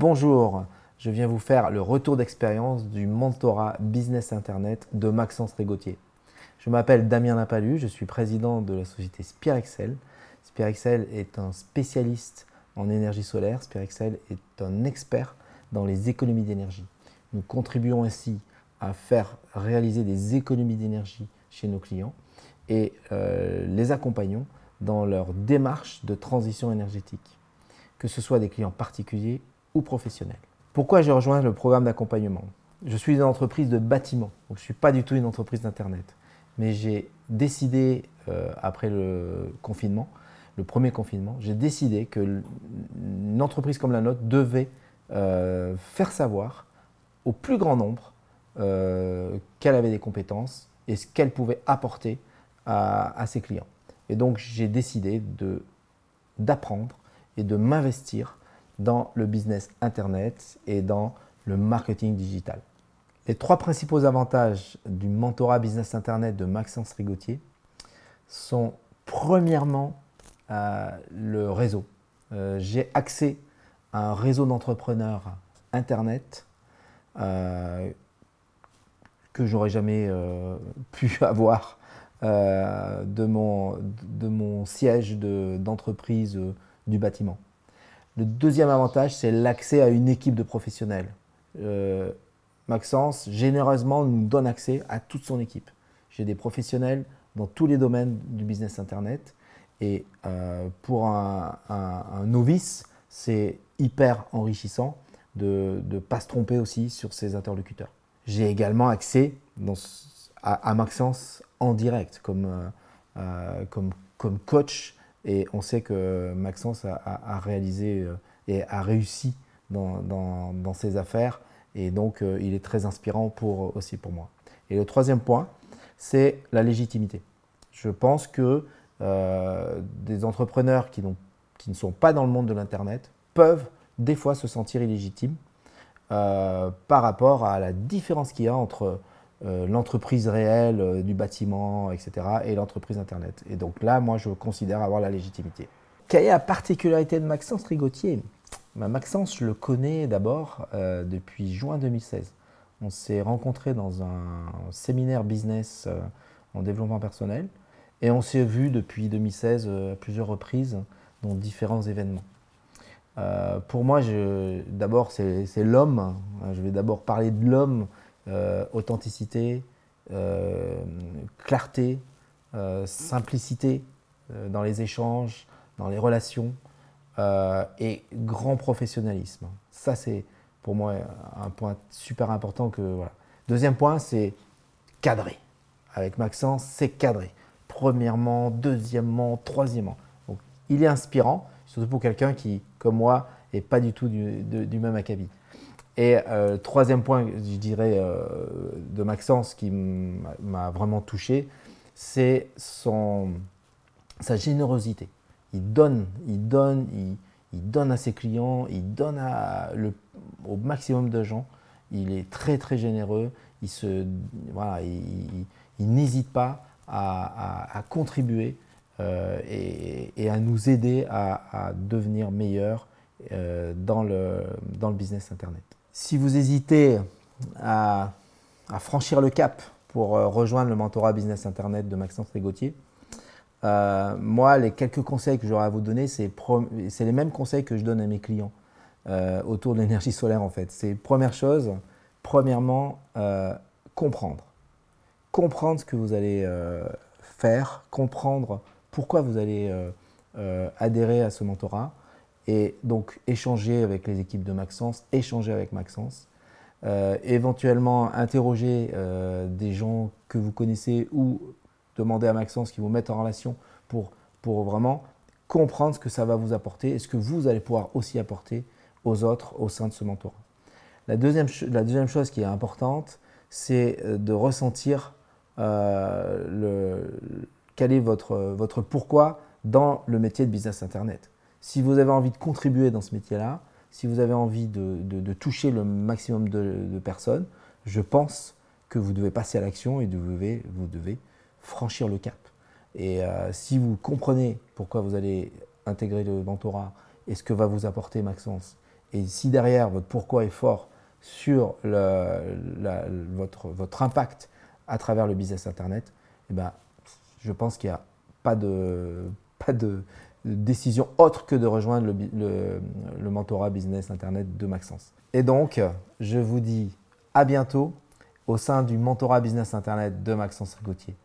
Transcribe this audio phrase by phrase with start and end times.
[0.00, 0.64] Bonjour,
[0.96, 5.98] je viens vous faire le retour d'expérience du mentorat Business Internet de Maxence Régautier.
[6.58, 9.98] Je m'appelle Damien Lapalu, je suis président de la société Spirexcel.
[10.42, 13.62] Spirexcel est un spécialiste en énergie solaire.
[13.62, 15.36] Spirexcel est un expert
[15.70, 16.86] dans les économies d'énergie.
[17.34, 18.40] Nous contribuons ainsi
[18.80, 22.14] à faire réaliser des économies d'énergie chez nos clients
[22.70, 24.46] et euh, les accompagnons
[24.80, 27.38] dans leur démarche de transition énergétique,
[27.98, 29.42] que ce soit des clients particuliers
[29.74, 29.84] ou.
[30.72, 32.44] Pourquoi j'ai rejoint le programme d'accompagnement?
[32.86, 35.60] Je suis une entreprise de bâtiment, donc je ne suis pas du tout une entreprise
[35.60, 36.14] d'Internet.
[36.58, 40.08] Mais j'ai décidé, euh, après le confinement,
[40.56, 42.42] le premier confinement, j'ai décidé que
[42.96, 44.68] une entreprise comme la nôtre devait
[45.10, 46.66] euh, faire savoir
[47.24, 48.12] au plus grand nombre
[49.60, 52.18] qu'elle avait des compétences et ce qu'elle pouvait apporter
[52.66, 53.66] à, ses clients.
[54.08, 55.22] Et donc j'ai décidé
[56.38, 56.96] d'apprendre
[57.36, 58.36] et de m'investir
[58.80, 62.60] dans le business Internet et dans le marketing digital.
[63.28, 67.40] Les trois principaux avantages du mentorat business Internet de Maxence Rigotier
[68.26, 68.72] sont
[69.04, 70.00] premièrement
[70.50, 71.84] euh, le réseau.
[72.32, 73.36] Euh, j'ai accès
[73.92, 75.36] à un réseau d'entrepreneurs
[75.72, 76.46] Internet
[77.18, 77.90] euh,
[79.32, 80.08] que j'aurais jamais
[80.92, 81.78] pu avoir
[82.22, 86.38] de, mon, de mon siège d'entreprise
[86.86, 87.38] du bâtiment.
[88.20, 91.08] Le deuxième avantage, c'est l'accès à une équipe de professionnels.
[91.58, 92.12] Euh,
[92.68, 95.70] Maxence, généreusement, nous donne accès à toute son équipe.
[96.10, 99.34] J'ai des professionnels dans tous les domaines du business Internet.
[99.80, 100.04] Et
[100.82, 101.56] pour un,
[102.26, 104.98] novice, c'est hyper enrichissant
[105.36, 107.90] de ne pas se tromper aussi sur ses interlocuteurs.
[108.26, 109.32] J'ai également accès
[110.42, 112.68] à, Maxence en direct comme, euh,
[113.16, 114.94] euh, comme, comme coach.
[115.24, 118.14] Et on sait que Maxence a, réalisé euh,
[118.48, 119.34] et a réussi
[119.70, 121.40] dans, ses affaires.
[121.74, 124.28] Et donc, il est très inspirant pour, aussi pour moi.
[124.70, 125.48] Et le troisième point,
[125.96, 127.22] c'est la légitimité.
[127.70, 128.66] Je pense que
[129.00, 133.64] des entrepreneurs qui, ne sont pas dans le monde de l'Internet peuvent
[133.98, 135.36] des fois se sentir illégitimes
[136.08, 139.00] par rapport à la différence qu'il y a entre
[139.42, 143.42] euh, l'entreprise réelle euh, du bâtiment, etc., et l'entreprise Internet.
[143.48, 145.66] Et donc là, moi, je considère avoir la légitimité.
[146.08, 148.22] Quelle est la particularité de Maxence Rigotier
[148.76, 152.34] bah, Maxence, je le connais d'abord euh, depuis juin 2016.
[152.82, 154.42] On s'est rencontrés dans un
[154.72, 155.88] séminaire business
[156.54, 157.48] en développement personnel
[158.00, 160.78] et on s'est vu depuis 2016 à plusieurs reprises
[161.22, 162.24] dans différents événements.
[163.68, 164.00] pour moi,
[164.66, 166.16] d'abord, c'est l'homme.
[166.54, 167.86] Je vais d'abord parler de l'homme
[168.72, 169.62] authenticité,
[170.12, 170.82] euh,
[171.38, 172.00] clarté,
[172.54, 173.82] euh, simplicité
[174.48, 175.46] dans les échanges,
[175.78, 176.52] dans les relations
[177.78, 179.46] et grand professionnalisme.
[179.70, 180.24] Ça, c'est
[180.62, 180.94] pour moi
[181.36, 182.80] un point super important que
[183.50, 184.32] Deuxième point, c'est
[185.00, 185.36] cadré.
[185.94, 187.32] Avec Maxence, c'est cadré.
[187.66, 189.96] Premièrement, deuxièmement, troisièmement.
[190.28, 190.38] Donc,
[190.68, 194.78] il est inspirant, surtout pour quelqu'un qui, comme moi, n'est pas du tout du, du
[194.78, 195.28] même acabit.
[196.00, 198.24] Et euh, troisième point, je dirais, euh,
[198.96, 201.46] de Maxence qui m'a vraiment touché,
[201.94, 205.10] c'est sa générosité.
[205.52, 206.86] Il donne, il donne,
[207.52, 209.20] il, donne à ses clients, il donne
[210.48, 211.44] au maximum de gens.
[211.92, 213.30] Il est très très généreux.
[213.60, 214.06] Il
[215.80, 218.56] n'hésite pas à, contribuer
[219.00, 219.38] euh,
[220.16, 222.88] et, à nous aider à, devenir meilleurs
[223.30, 224.46] dans, le,
[224.78, 225.62] dans le business internet.
[225.92, 227.00] Si vous hésitez
[227.60, 228.12] à,
[228.78, 232.74] franchir le cap pour euh, rejoindre le mentorat Business Internet de Maxence Rigotier,
[233.64, 236.30] euh, moi, les quelques conseils que j'aurais à vous donner, c'est
[237.00, 238.52] les mêmes conseils que je donne à mes clients
[239.08, 240.70] euh, autour de l'énergie solaire en fait.
[240.70, 241.72] C'est première chose,
[242.22, 243.00] premièrement,
[243.94, 244.44] comprendre.
[245.32, 246.48] Comprendre ce que vous allez
[247.20, 248.60] faire, comprendre
[248.92, 249.72] pourquoi vous allez
[250.78, 251.92] adhérer à ce mentorat,
[252.46, 256.28] et donc échanger avec les équipes de Maxence, échanger avec Maxence,
[256.84, 261.40] euh, éventuellement interroger euh, des gens que vous connaissez ou
[261.96, 263.54] demander à Maxence qui vous mette en relation
[263.88, 265.02] pour, pour vraiment
[265.46, 268.64] comprendre ce que ça va vous apporter et ce que vous allez pouvoir aussi apporter
[269.04, 270.34] aux autres au sein de ce mentorat.
[271.08, 273.18] La deuxième, la deuxième chose qui est importante,
[273.50, 275.14] c'est euh, de ressentir
[275.58, 277.20] le,
[277.76, 281.30] quel est votre, votre pourquoi dans le métier de business Internet.
[281.60, 283.60] Si vous avez envie de contribuer dans ce métier-là,
[283.90, 287.46] si vous avez envie de, toucher le maximum de, personnes,
[287.86, 288.54] je pense
[288.88, 291.18] que vous devez passer à l'action et vous devez, vous devez
[291.60, 292.36] franchir le cap.
[292.94, 295.52] Et euh, si vous comprenez pourquoi vous allez
[295.86, 296.92] intégrer le mentorat
[297.28, 298.76] et ce que va vous apporter Maxence
[299.12, 300.88] et si derrière votre pourquoi est fort
[301.20, 304.48] sur votre, votre, impact
[304.88, 306.12] à travers le business Internet,
[306.50, 306.72] eh ben,
[307.40, 308.00] je pense qu'il n'y a
[308.42, 309.24] pas de,
[309.58, 310.02] pas de
[310.44, 315.12] décision autre que de rejoindre le, mentorat business Internet de Maxence.
[315.32, 315.80] Et donc,
[316.18, 316.96] je vous dis
[317.34, 317.92] à bientôt
[318.46, 321.16] au sein du mentorat business Internet de Maxence Rigotier.